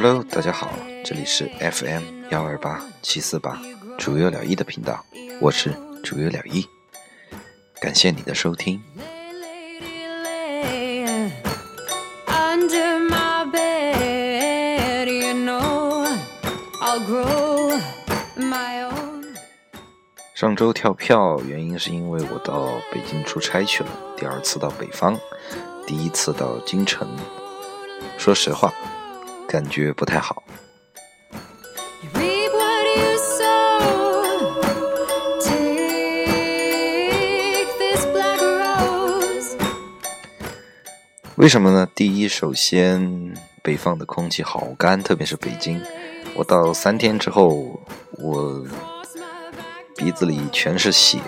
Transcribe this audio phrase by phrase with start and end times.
[0.00, 0.70] Hello，大家好，
[1.04, 3.60] 这里是 FM 幺二八七四八
[3.98, 5.04] 主有了一的频道，
[5.40, 6.64] 我是主有了一，
[7.80, 8.80] 感谢你的收听。
[20.32, 25.18] 上周跳票原因是因为我到北京出差去了，第二次到北方，
[25.88, 27.08] 第一次到京城。
[28.16, 28.72] 说实话，
[29.48, 30.44] 感觉不太好。
[41.36, 41.88] 为什么呢？
[41.94, 45.80] 第一，首先北方的空气好干，特别是北京。
[46.34, 47.80] 我到三天之后，
[48.12, 48.64] 我。
[49.96, 51.18] 鼻子里全是血，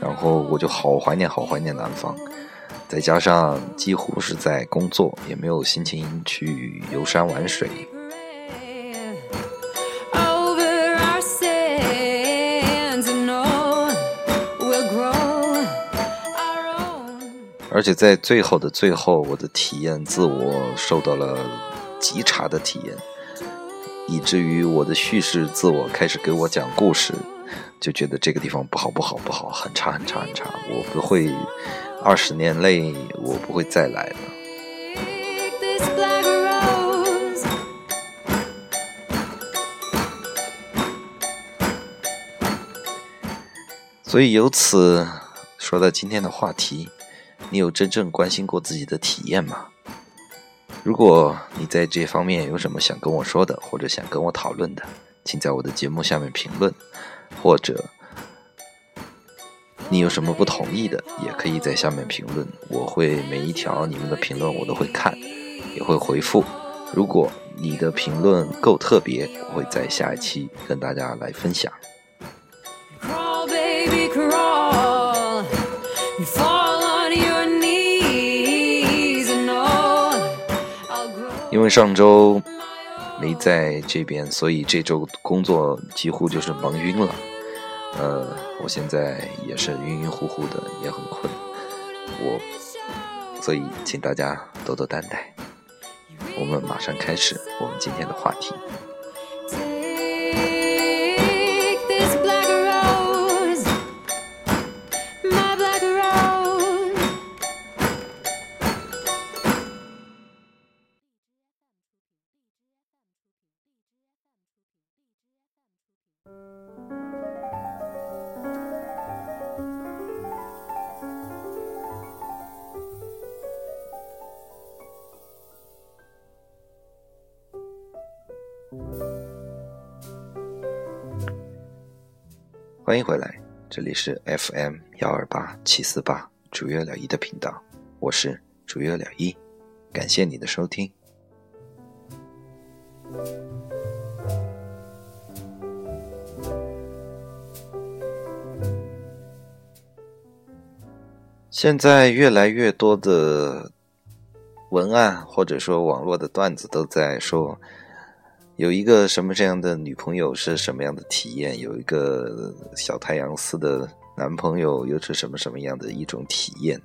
[0.00, 2.16] 然后我就好怀念，好怀念南方。
[2.88, 7.68] 再加上几乎是在工作，也没有心情去游山玩水。
[17.70, 21.38] 而且在最后的最后，我的体验自我受到了
[22.00, 22.96] 极差的体验，
[24.08, 27.12] 以至于我的叙事自我开始给我讲故事。
[27.78, 31.30] 就觉得这个地方不好不好不好，很差很差很差，我不会
[32.08, 34.16] 二十年内我不会再来了。
[44.04, 45.06] 所以由此
[45.58, 46.88] 说到今天的话题，
[47.50, 49.66] 你有真正关心过自己的体验吗？
[50.82, 54.82] 如果你在这方面有什么想跟我说的，或者想跟我讨论的，
[55.26, 56.74] 请在我的节目下面评论。
[57.42, 57.84] 或者
[59.90, 65.16] 你有什么不同意的，也可以在下面评论，我会每一条你们的评论我都会看，
[65.74, 66.44] 也会回复。
[66.92, 71.72] 如果你的评论够特别，我会在下一期跟大家来分享。
[81.50, 82.40] 因为上周。
[83.20, 87.12] 没在这边，所以这周工作几乎就是忙晕了。
[87.96, 91.32] 呃，我现在也是晕晕乎乎的，也很困。
[92.20, 92.38] 我，
[93.40, 95.34] 所以请大家多多担待。
[96.38, 98.54] 我们马上开始我们今天的话题。
[132.84, 137.62] 欢迎回来，这里是 FM 幺二八七四八主月了一的频道，
[138.00, 139.36] 我是主月了一，
[139.92, 140.90] 感谢你的收听。
[151.50, 153.70] 现在越来越多的
[154.70, 157.60] 文案或者说网络的段子都在说。
[158.58, 161.56] 有一个什么这样的女朋友是什么样的体验？
[161.60, 166.82] 有一个小太阳似的男朋友又是什么什么样的一种体验？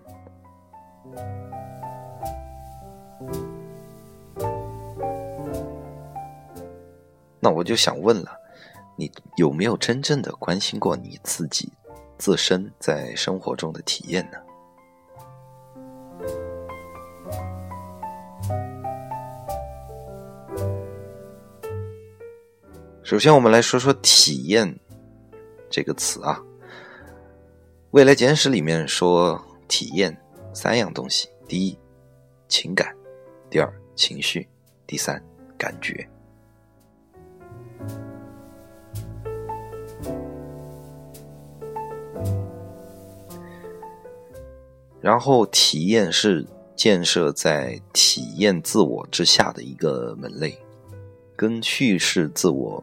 [7.40, 8.38] 那我就想问了，
[8.96, 11.74] 你有没有真正的关心过你自己
[12.20, 14.38] 自身在生活中的体验呢？
[23.04, 24.80] 首先，我们来说说“体验”
[25.70, 26.42] 这个词啊。
[27.92, 30.18] 未来简史里面说，体验
[30.54, 31.78] 三样东西：第一，
[32.48, 32.88] 情感；
[33.50, 34.48] 第二，情绪；
[34.88, 35.22] 第三，
[35.58, 36.08] 感觉。
[45.02, 50.58] 然后，体验是建设在体验自我之下的一个门类，
[51.36, 52.82] 跟叙事自我。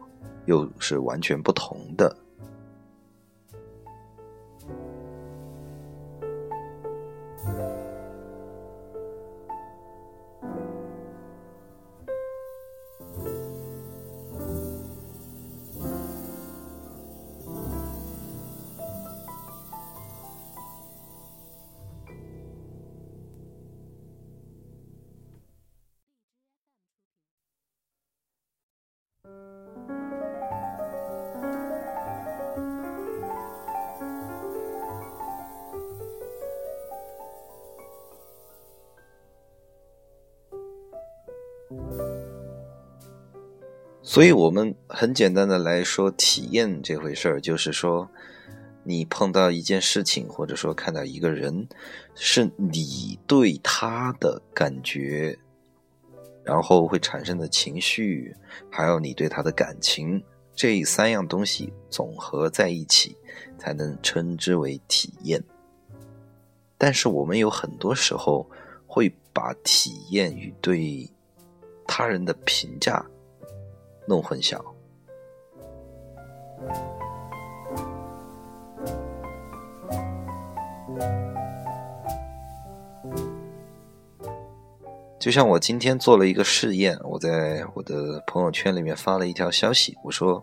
[0.51, 2.13] 又是完全不同的。
[44.11, 48.09] 所以，我们很简单的来说，体验这回事儿，就是说，
[48.83, 51.65] 你碰到一件事情，或者说看到一个人，
[52.13, 55.39] 是你对他的感觉，
[56.43, 58.35] 然后会产生的情绪，
[58.69, 60.21] 还有你对他的感情，
[60.53, 63.15] 这三样东西总合在一起，
[63.57, 65.41] 才能称之为体验。
[66.77, 68.45] 但是，我们有很多时候
[68.85, 71.09] 会把体验与对
[71.87, 73.05] 他人的评价。
[74.07, 74.59] 弄混淆，
[85.19, 90.41] 就像我今天做了一个试验，我在我的朋友圈里面发了一条消息，我说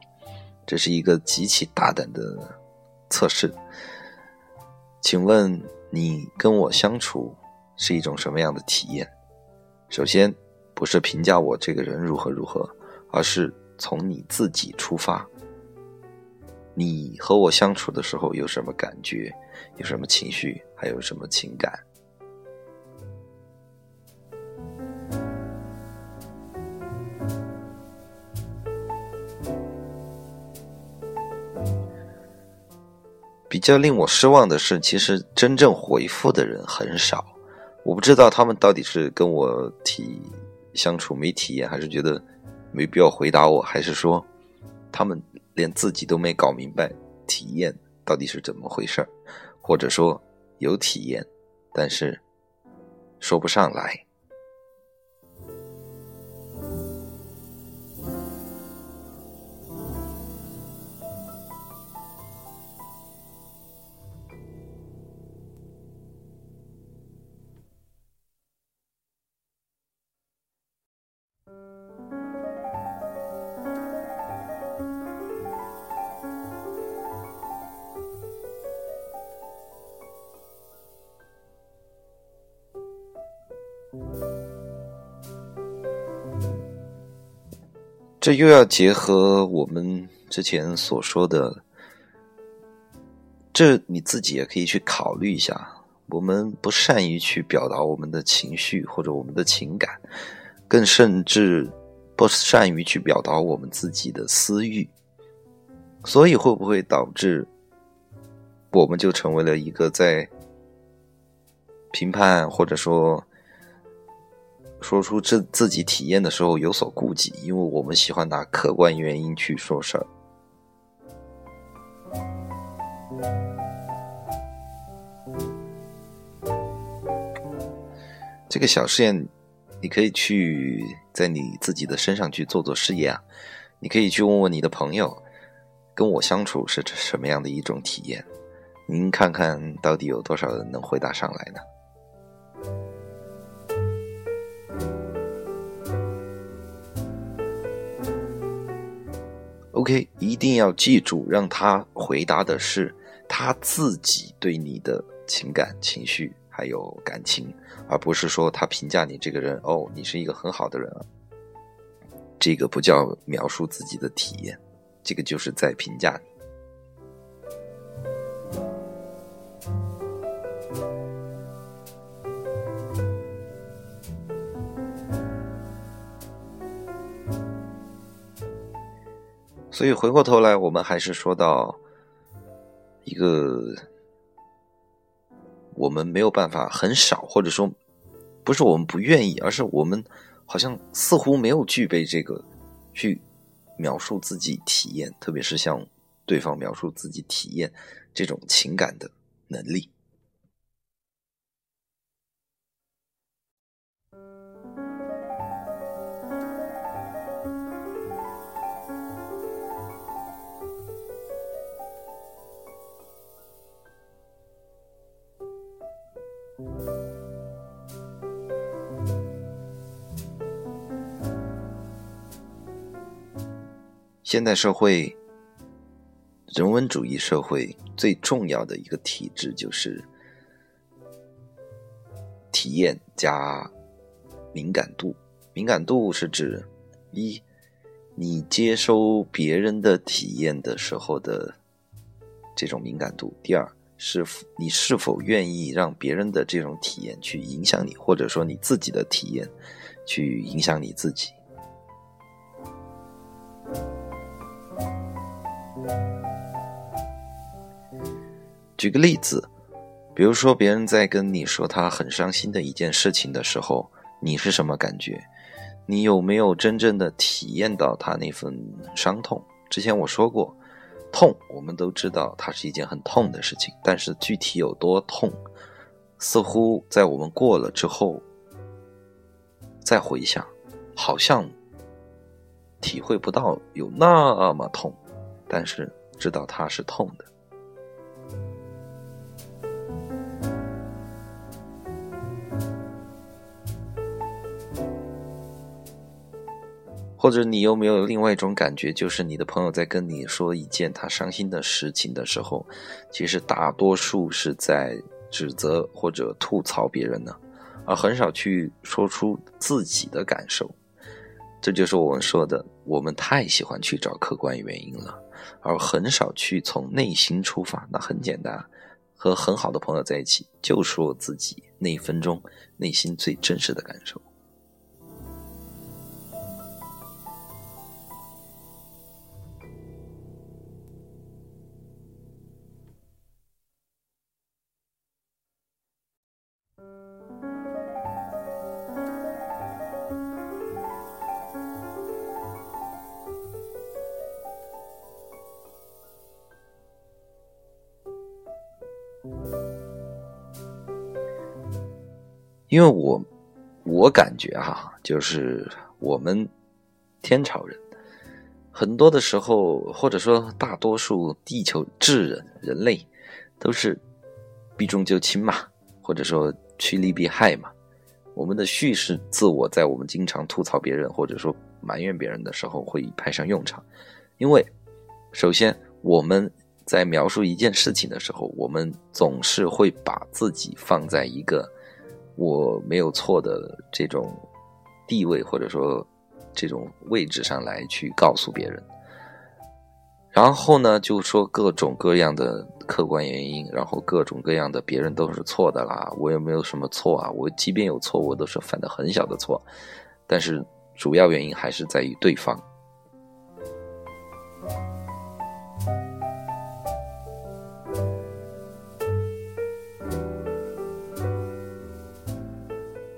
[0.65, 2.23] 这是一个极其大胆的
[3.11, 3.53] 测试，
[5.01, 5.61] 请问
[5.91, 7.35] 你跟我相处
[7.77, 9.09] 是一种什么样的体验？
[9.89, 10.33] 首先，
[10.75, 12.69] 不是评价我这个人如何如何。
[13.11, 15.27] 而是从你自己出发，
[16.75, 19.33] 你和我相处的时候有什么感觉，
[19.77, 21.73] 有什么情绪，还有什么情感？
[33.49, 37.25] 比较令我失望的是，其实真正回复的人很少，
[37.85, 40.21] 我不知道他们到底是跟我体
[40.75, 42.23] 相处没体验，还是觉得。
[42.73, 44.25] 没必要回答我，还是说，
[44.93, 45.21] 他们
[45.55, 46.93] 连自己都没搞明白
[47.27, 47.75] 体验
[48.05, 49.07] 到底是怎么回事
[49.61, 50.21] 或者说
[50.59, 51.25] 有体验，
[51.73, 52.19] 但是
[53.21, 54.08] 说不上来。
[88.29, 91.63] 这又要结合我们之前所说的，
[93.55, 95.67] 这你自己也可以去考虑一下。
[96.09, 99.99] 我们不善于去表达我们的情绪或者我们的情感，
[100.69, 101.67] 更甚至
[102.17, 104.87] 不善于去表达我们自己的私欲，
[106.05, 107.49] 所以会不会导致
[108.73, 110.29] 我们就成为了一个在
[111.93, 113.25] 评判或者说？
[114.81, 120.07] 说出自自己体验的时候有所顾忌，因为我们喜欢拿客观原因去说事儿。
[128.49, 129.29] 这个小试验，
[129.83, 130.83] 你可以去
[131.13, 133.23] 在你自己的身上去做做试验啊。
[133.81, 135.23] 你可以去问问你的朋友，
[135.95, 138.25] 跟我相处是什么样的一种体验？
[138.87, 141.61] 您看看到底有多少人能回答上来呢
[149.79, 152.93] ？OK，一定要记住，让他回答的是
[153.29, 157.55] 他自己对你的情感、情绪还有感情，
[157.89, 161.01] 而不是说他评价你这个人哦，你是一个很好的人啊。
[162.41, 164.59] 这个不叫描述自己的体验，
[165.05, 166.21] 这个就是在评价
[179.79, 181.79] 所以回过头来，我们还是说到
[183.05, 183.77] 一个
[185.77, 187.71] 我们没有办法很少，或者说
[188.43, 190.05] 不是我们不愿意，而是我们
[190.47, 192.45] 好像似乎没有具备这个
[192.93, 193.21] 去
[193.77, 195.87] 描述自己体验，特别是向
[196.27, 197.73] 对方描述自己体验
[198.13, 199.09] 这种情感的
[199.47, 199.89] 能力。
[224.29, 225.17] 现代社会，
[226.49, 230.05] 人文主义社会最重要的一个体制就是
[232.53, 233.67] 体验加
[234.53, 235.17] 敏感度。
[235.55, 236.63] 敏感度是指
[237.13, 237.43] 一，
[238.15, 241.55] 你接收别人的体验的时候的
[242.55, 243.67] 这种敏感度；第二，
[243.97, 244.23] 是
[244.59, 249.49] 你是否愿意让别人的这种体验去影响你，或者说你自己的体验
[250.05, 251.31] 去影响你自己。
[258.79, 259.45] 举个例子，
[260.15, 265.21] 比如说别人在跟你说他很伤心的一件事情的时候，你是什么感觉？
[265.85, 268.57] 你有没有真正的体验到他那份
[268.95, 269.43] 伤痛？
[269.69, 270.57] 之前我说过，
[271.11, 275.29] 痛我们都知道它是一件很痛的事情，但是具体有多痛，
[276.21, 278.23] 似乎在我们过了之后
[279.81, 280.47] 再回想，
[280.95, 281.51] 好像
[282.81, 284.95] 体会不到有那么痛，
[285.49, 287.25] 但是知道它是痛的。
[297.21, 302.65] 或者你有没有另外一种感觉，就是你的朋友在跟你说一件他伤心的事情的时候，
[303.11, 304.97] 其实大多数是在
[305.29, 307.37] 指责或者吐槽别人呢，
[307.85, 310.71] 而很少去说出自己的感受。
[311.61, 315.21] 这就是我们说的，我们太喜欢去找客观原因了，
[315.61, 317.85] 而很少去从内心出发。
[317.91, 318.65] 那很简单，
[319.17, 322.41] 和很好的朋友在一起，就说自己那一分钟
[322.77, 324.23] 内心最真实的感受。
[352.69, 353.23] 因为我，
[353.85, 355.67] 我感觉哈，就是
[355.99, 356.47] 我们
[357.23, 357.79] 天朝人
[358.71, 363.07] 很多的时候，或者说大多数地球智人人类，
[363.59, 363.99] 都是
[364.77, 365.55] 避重就轻嘛，
[366.03, 367.71] 或者说趋利避害嘛。
[368.35, 373.83] 我们的叙事自我，在我们经常吐槽别人或者说埋怨别人的时候，会派上用场。
[374.37, 374.65] 因为
[375.33, 376.49] 首先我们
[376.85, 381.67] 在描述一件事情的时候，我们总是会把自己放在一个。
[382.39, 384.33] 我没有错的这种
[385.09, 386.07] 地位或者说
[386.55, 388.81] 这种位置上来去告诉别人，
[390.31, 399.61] 然后呢，就说各种各样的客观原因，然后各种各样的别人都是错的啦，我也没有什么错啊，我即便有错，我都是犯的很小的错，
[400.25, 400.65] 但是
[400.95, 402.57] 主要原因还是在于对方。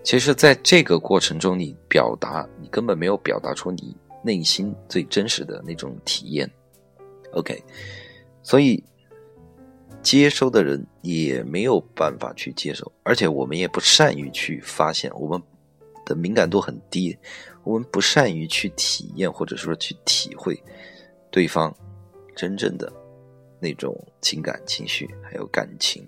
[0.03, 6.51] 其实，在这个过程中，你表达，你根本没有表达出你内心最真实的那种体验。
[7.33, 7.63] OK，
[8.43, 8.83] 所以
[10.03, 15.41] 接收的人也没有办法去接受，而且我们也不善于去发现，我们
[16.07, 17.17] 的敏感度很低，
[17.63, 20.61] 我们不善于去体验或者说去体会
[21.31, 21.73] 对方
[22.35, 22.91] 真正的
[23.61, 26.05] 那种情感、情绪还有感情。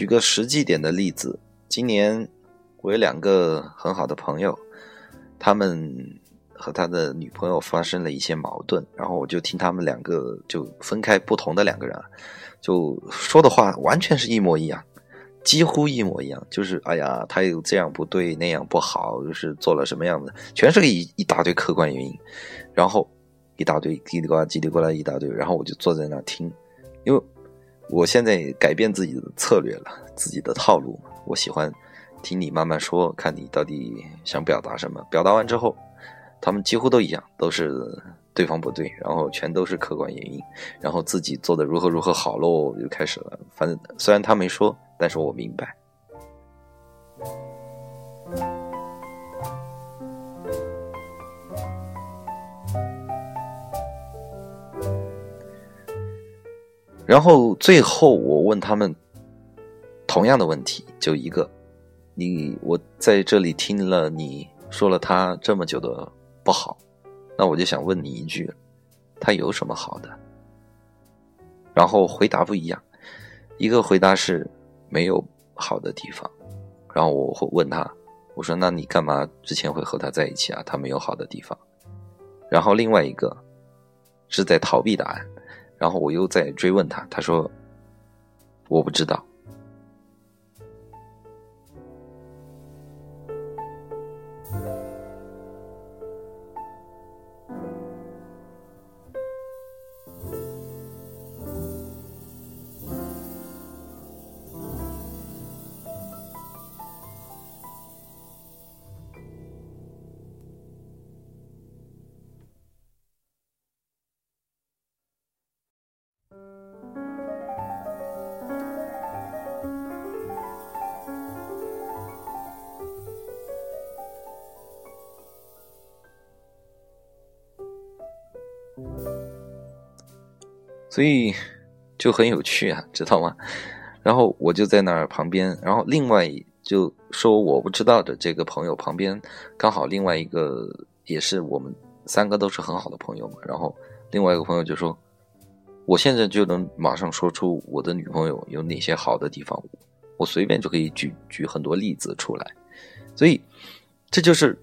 [0.00, 1.38] 举个实际点的例子，
[1.68, 2.26] 今年
[2.78, 4.58] 我有两个很好的朋友，
[5.38, 6.18] 他们
[6.54, 11.94] 和他的女朋友发生了一些矛盾，然后我就听他们两个就分开不同的两个人，
[12.62, 14.82] 就说的话完全是一模一样，
[15.44, 22.18] 几乎一模一样，就是哎呀，他有这样不对，那样不好，就是做了什么样的，全是一一大堆客观原因，
[22.72, 23.06] 然后
[23.58, 26.50] 一大堆叽里呱啦叽里呱啦一大堆，然后我就坐在那听，
[27.04, 27.22] 因为。
[27.90, 30.98] 我现在改变自己的策略了，自己的套路。
[31.26, 31.70] 我喜欢
[32.22, 35.04] 听你慢慢说，看你到底想表达什么。
[35.10, 35.76] 表达完之后，
[36.40, 38.00] 他们几乎都一样，都是
[38.32, 40.40] 对方不对，然后全都是客观原因，
[40.80, 43.38] 然后自己做的如何如何好喽，就开始了。
[43.50, 45.74] 反正虽然他没说，但是我明白。
[57.10, 58.94] 然后最后我问他们
[60.06, 61.50] 同样的问题，就一个，
[62.14, 66.08] 你我在这里听了你说了他这么久的
[66.44, 66.78] 不好，
[67.36, 68.48] 那我就想问你一句，
[69.18, 70.08] 他有什么好的？
[71.74, 72.80] 然后回答不一样，
[73.58, 74.48] 一个回答是
[74.88, 75.20] 没有
[75.54, 76.30] 好的地方，
[76.94, 77.92] 然后我会问他，
[78.36, 80.62] 我说那你干嘛之前会和他在一起啊？
[80.64, 81.58] 他没有好的地方。
[82.48, 83.36] 然后另外一个
[84.28, 85.26] 是在逃避答案，
[85.80, 87.50] 然后我又在追问他，他说
[88.68, 89.24] 我不知道。
[130.90, 131.32] 所以
[131.96, 133.34] 就很有趣啊，知道吗？
[134.02, 136.28] 然后我就在那儿旁边，然后另外
[136.62, 139.20] 就说我不知道的这个朋友旁边
[139.56, 140.68] 刚好另外一个
[141.04, 141.72] 也是我们
[142.06, 143.34] 三个都是很好的朋友嘛。
[143.46, 143.74] 然后
[144.10, 144.96] 另外一个朋友就说，
[145.86, 149.62] 我现在就能马上说出我的女朋友有哪些好的地方，
[150.16, 152.46] 我随便就可以举举很多例子出来。
[153.14, 153.40] 所以
[154.10, 154.58] 这就是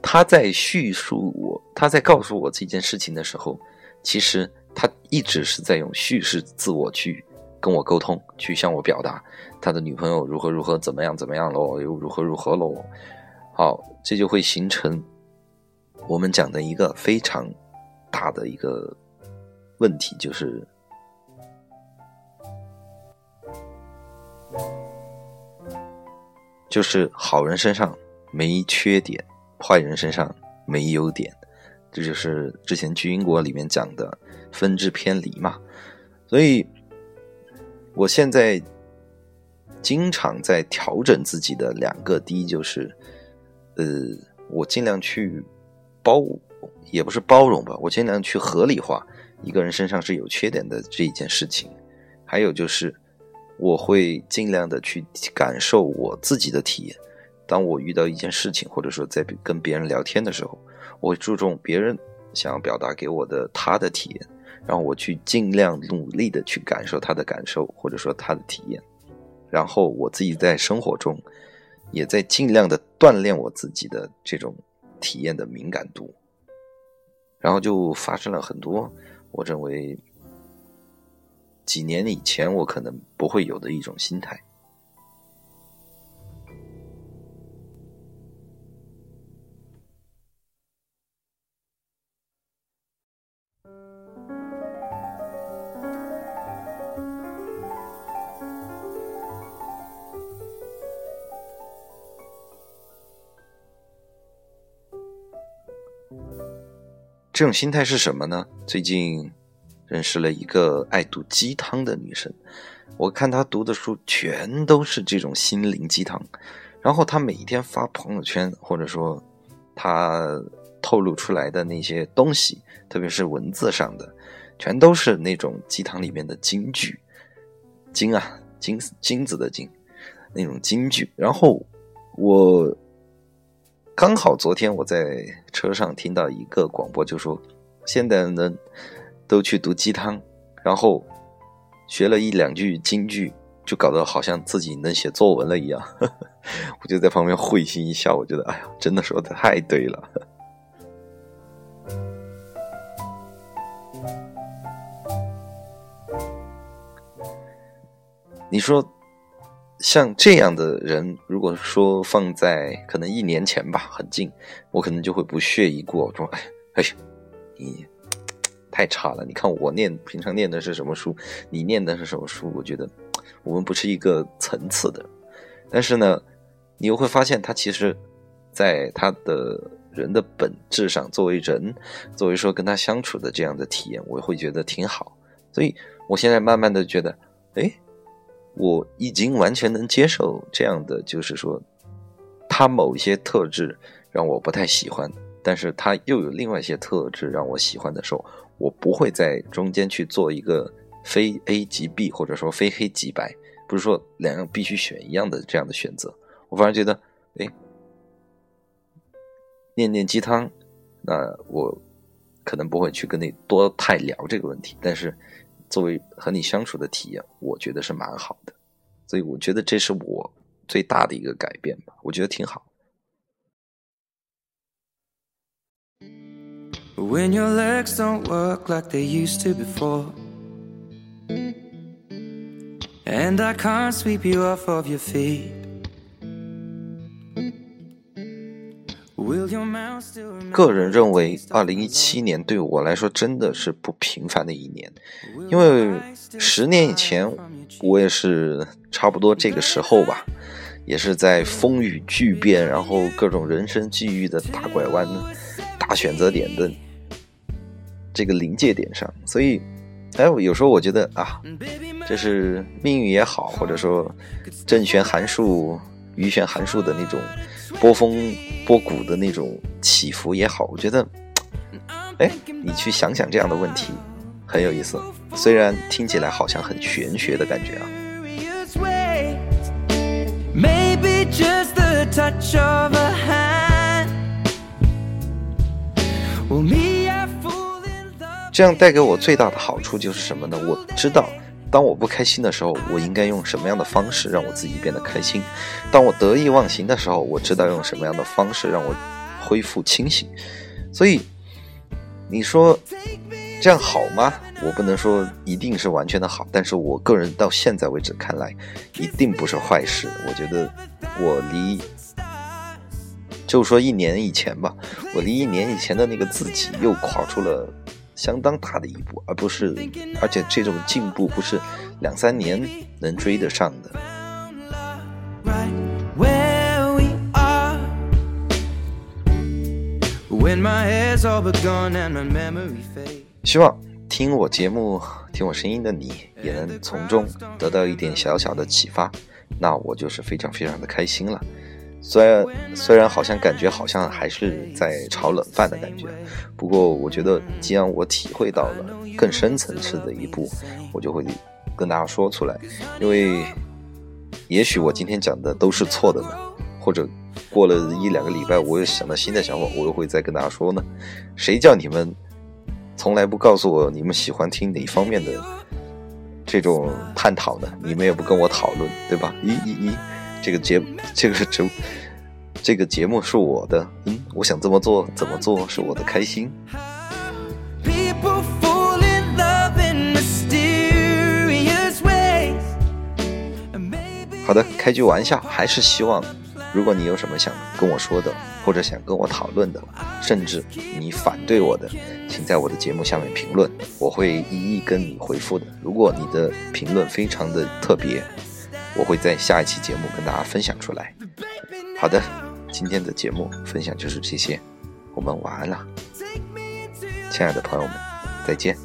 [0.00, 3.58] 他在叙述我，他在告诉我这件事情的时候，
[4.04, 4.48] 其实。
[4.80, 7.24] 他一直是在用叙事自我去
[7.58, 9.20] 跟我沟通，去向我表达
[9.60, 12.80] 他的女朋友如何如何怎么样怎么样喽，又如何如何喽。
[13.52, 15.02] 好，这就会形成
[16.06, 17.52] 我们讲的一个非常
[18.08, 18.96] 大的一个
[19.78, 20.64] 问题，就是
[26.68, 27.92] 就是好人身上
[28.30, 29.20] 没缺点，
[29.60, 30.32] 坏人身上
[30.66, 31.34] 没优点。
[31.90, 34.16] 这就是之前去英国里面讲的
[34.52, 35.58] 分支偏离嘛，
[36.26, 36.64] 所以
[37.94, 38.62] 我现在
[39.80, 42.94] 经常在调整自己的两个，第一就是，
[43.76, 43.84] 呃，
[44.50, 45.42] 我尽量去
[46.02, 46.22] 包，
[46.90, 49.04] 也不是包容吧，我尽量去合理化
[49.42, 51.70] 一个人身上是有缺点的这一件事情，
[52.24, 52.94] 还有就是
[53.56, 56.96] 我会尽量的去感受我自己的体验，
[57.46, 60.58] 当我遇到一件事情，或者说在跟别人聊天的时候。
[61.00, 61.96] 我注重别人
[62.34, 64.26] 想要表达给我的他的体验，
[64.66, 68.82] 然后我去尽量努力的去感受他的感受，或者说他的体验，
[69.48, 71.20] 然后我自己在生活中
[71.92, 74.54] 也在尽量的锻炼我自己的这种
[75.00, 76.12] 体验的敏感度，
[77.38, 78.92] 然后就发生了很多
[79.30, 79.98] 我认为
[81.64, 84.38] 几年以前我可能不会有的一种心态。
[107.38, 108.44] 这种心态是什么呢？
[108.66, 109.30] 最近
[109.86, 112.34] 认识了一个爱读鸡汤的女生，
[112.96, 116.20] 我看她读的书全都是这种心灵鸡汤，
[116.82, 119.22] 然后她每一天发朋友圈，或者说
[119.76, 120.26] 她
[120.82, 124.12] 透露出来的那些东西，特别是文字上的，
[124.58, 126.98] 全都是那种鸡汤里面的金句，
[127.92, 129.70] 金啊金金子的金，
[130.34, 131.08] 那种金句。
[131.14, 131.64] 然后
[132.16, 132.76] 我。
[134.00, 137.36] 刚好昨天我在车上听到一个广播，就说
[137.84, 138.56] 现代人
[139.26, 140.22] 都去读鸡汤，
[140.62, 141.04] 然后
[141.88, 143.32] 学了一两句京剧，
[143.66, 145.82] 就搞得好像自己能写作文了一样。
[146.80, 150.08] 我就在旁边会心一笑，我觉得哎呀，真的说的太对了。
[158.48, 158.88] 你说？
[159.80, 164.30] 像这样的人，如果说放在可能一年前吧，很近，
[164.72, 166.40] 我可能就会不屑一顾，说：“哎，
[166.74, 166.88] 哎呀，
[167.56, 167.86] 你
[168.72, 169.24] 太差了！
[169.24, 171.16] 你看我念平常念的是什么书，
[171.48, 172.52] 你念的是什么书？
[172.56, 172.88] 我觉得
[173.44, 175.04] 我们不是一个层次的。
[175.70, 176.20] 但是呢，
[176.76, 177.96] 你又会发现，他其实，
[178.50, 181.72] 在他的人的本质上，作为人，
[182.16, 185.16] 作为说跟他相处的这样的体验，我会觉得挺好。
[185.52, 185.72] 所以
[186.08, 187.16] 我现在慢慢的觉得，
[187.54, 187.72] 哎。
[188.58, 191.62] 我已经完全能接受这样的，就是说，
[192.48, 193.78] 他某一些特质
[194.10, 195.08] 让我不太喜欢，
[195.44, 198.24] 但是他又有另外一些特质让我喜欢的时候，
[198.58, 200.70] 我不会在中间去做一个
[201.04, 203.32] 非 A 即 B，或者说非黑即白，
[203.68, 206.12] 不是说两样必须选一样的这样的选择。
[206.48, 206.98] 我反而觉得，
[207.38, 207.48] 哎，
[209.76, 210.50] 念念鸡汤，
[211.02, 211.14] 那
[211.46, 211.80] 我
[212.42, 215.16] 可能不会去跟你多太聊这个问题，但是
[215.68, 218.52] 作为和你相处的体验，我觉得是蛮好的，
[219.06, 220.32] 所以我觉得这是我
[220.66, 222.64] 最大的一个改变吧，我觉得挺好。
[226.96, 230.12] When your legs don't work like they used to before,
[233.04, 235.57] and I can't sweep you off of your feet.
[240.52, 244.90] 个人认为，二零一七年对我来说真的是不平凡的一年，
[245.50, 245.98] 因为
[246.38, 247.30] 十年以前
[247.80, 250.24] 我也是差不多这个时候吧，
[250.84, 255.06] 也是在风雨巨变，然后各种人生际遇的大拐弯、
[255.78, 256.70] 大选择点的。
[258.14, 259.60] 这个临界点上，所以，
[260.16, 261.40] 哎，有时候我觉得啊，
[262.08, 264.12] 这是命运也好，或者说
[264.66, 265.78] 正弦函数、
[266.16, 267.20] 余弦函数的那种
[267.80, 268.34] 波峰
[268.66, 271.06] 波谷的那种起伏也好，我觉得，
[272.18, 273.92] 哎，你去想想这样的问题，
[274.44, 275.00] 很有意思。
[275.34, 277.86] 虽然听起来好像很玄学的感觉啊。
[288.52, 290.58] 这样带给我最大的好处就是什么呢？
[290.66, 291.28] 我知道，
[291.70, 295.42] 当我不开心的时候，我应该用什么样的方式让我自己变得开心；
[295.92, 298.94] 当我得意忘形的时候，我知道用什么样的方式让我
[299.40, 300.28] 恢复清醒。
[300.92, 301.20] 所以，
[302.30, 302.78] 你说
[303.60, 304.32] 这样好吗？
[304.60, 308.52] 我不能说一定是完全的好，但是我个人到现在为止看来，
[308.94, 310.08] 一定不是坏事。
[310.26, 310.72] 我觉得
[311.20, 311.80] 我离，
[313.46, 314.74] 就说一年以前吧，
[315.14, 317.68] 我离一年以前的那个自己又跨出了。
[318.18, 319.72] 相当大的一步，而不是，
[320.20, 321.56] 而且这种进步不是
[322.00, 322.60] 两三年
[322.98, 323.92] 能追得上的。
[333.44, 335.00] 希望听我节目、
[335.32, 337.24] 听我声音的你，也能从中
[337.56, 339.08] 得到一点小小的启发，
[339.60, 341.40] 那我就是非常非常的开心了。
[342.00, 346.06] 虽然虽然好像感觉好像还是在炒冷饭的感觉，
[346.56, 348.84] 不过我觉得既然我体会到了
[349.16, 350.48] 更深层次的一步，
[350.92, 351.24] 我就会
[351.76, 352.56] 跟大家说出来。
[353.00, 353.44] 因为
[354.46, 356.28] 也许我今天讲的都是错的呢，
[356.80, 357.06] 或者
[357.50, 360.82] 过了一两个礼拜，我又想到新的想法，我又会再跟大家说呢。
[361.36, 362.14] 谁叫你们
[362.96, 365.32] 从来不告诉我你们喜欢听哪方面的
[366.46, 367.68] 这种探讨呢？
[367.82, 369.34] 你们也不跟我讨论，对吧？
[369.44, 369.92] 咦咦咦。
[370.42, 370.80] 这个节，
[371.14, 371.70] 这个节，
[372.62, 376.50] 这个节目是我的，嗯，我想这么做，怎么做是我的开心。
[384.46, 386.24] 好的，开句玩笑，还是希望，
[386.72, 388.32] 如果你有什么想跟我说的，
[388.64, 389.82] 或者想跟我讨论的，
[390.22, 390.64] 甚至
[390.98, 391.86] 你反对我的，
[392.30, 395.66] 请在我的节目下面评论，我会一一跟你回复的。
[395.82, 398.22] 如果你的评论非常的特别。
[398.98, 401.14] 我会在下一期节目跟大家分享出来。
[402.00, 402.20] 好的，
[402.72, 404.60] 今天的节目分享就是这些，
[405.14, 405.86] 我们晚安了，
[407.30, 407.96] 亲爱的朋友们，
[408.46, 408.76] 再见。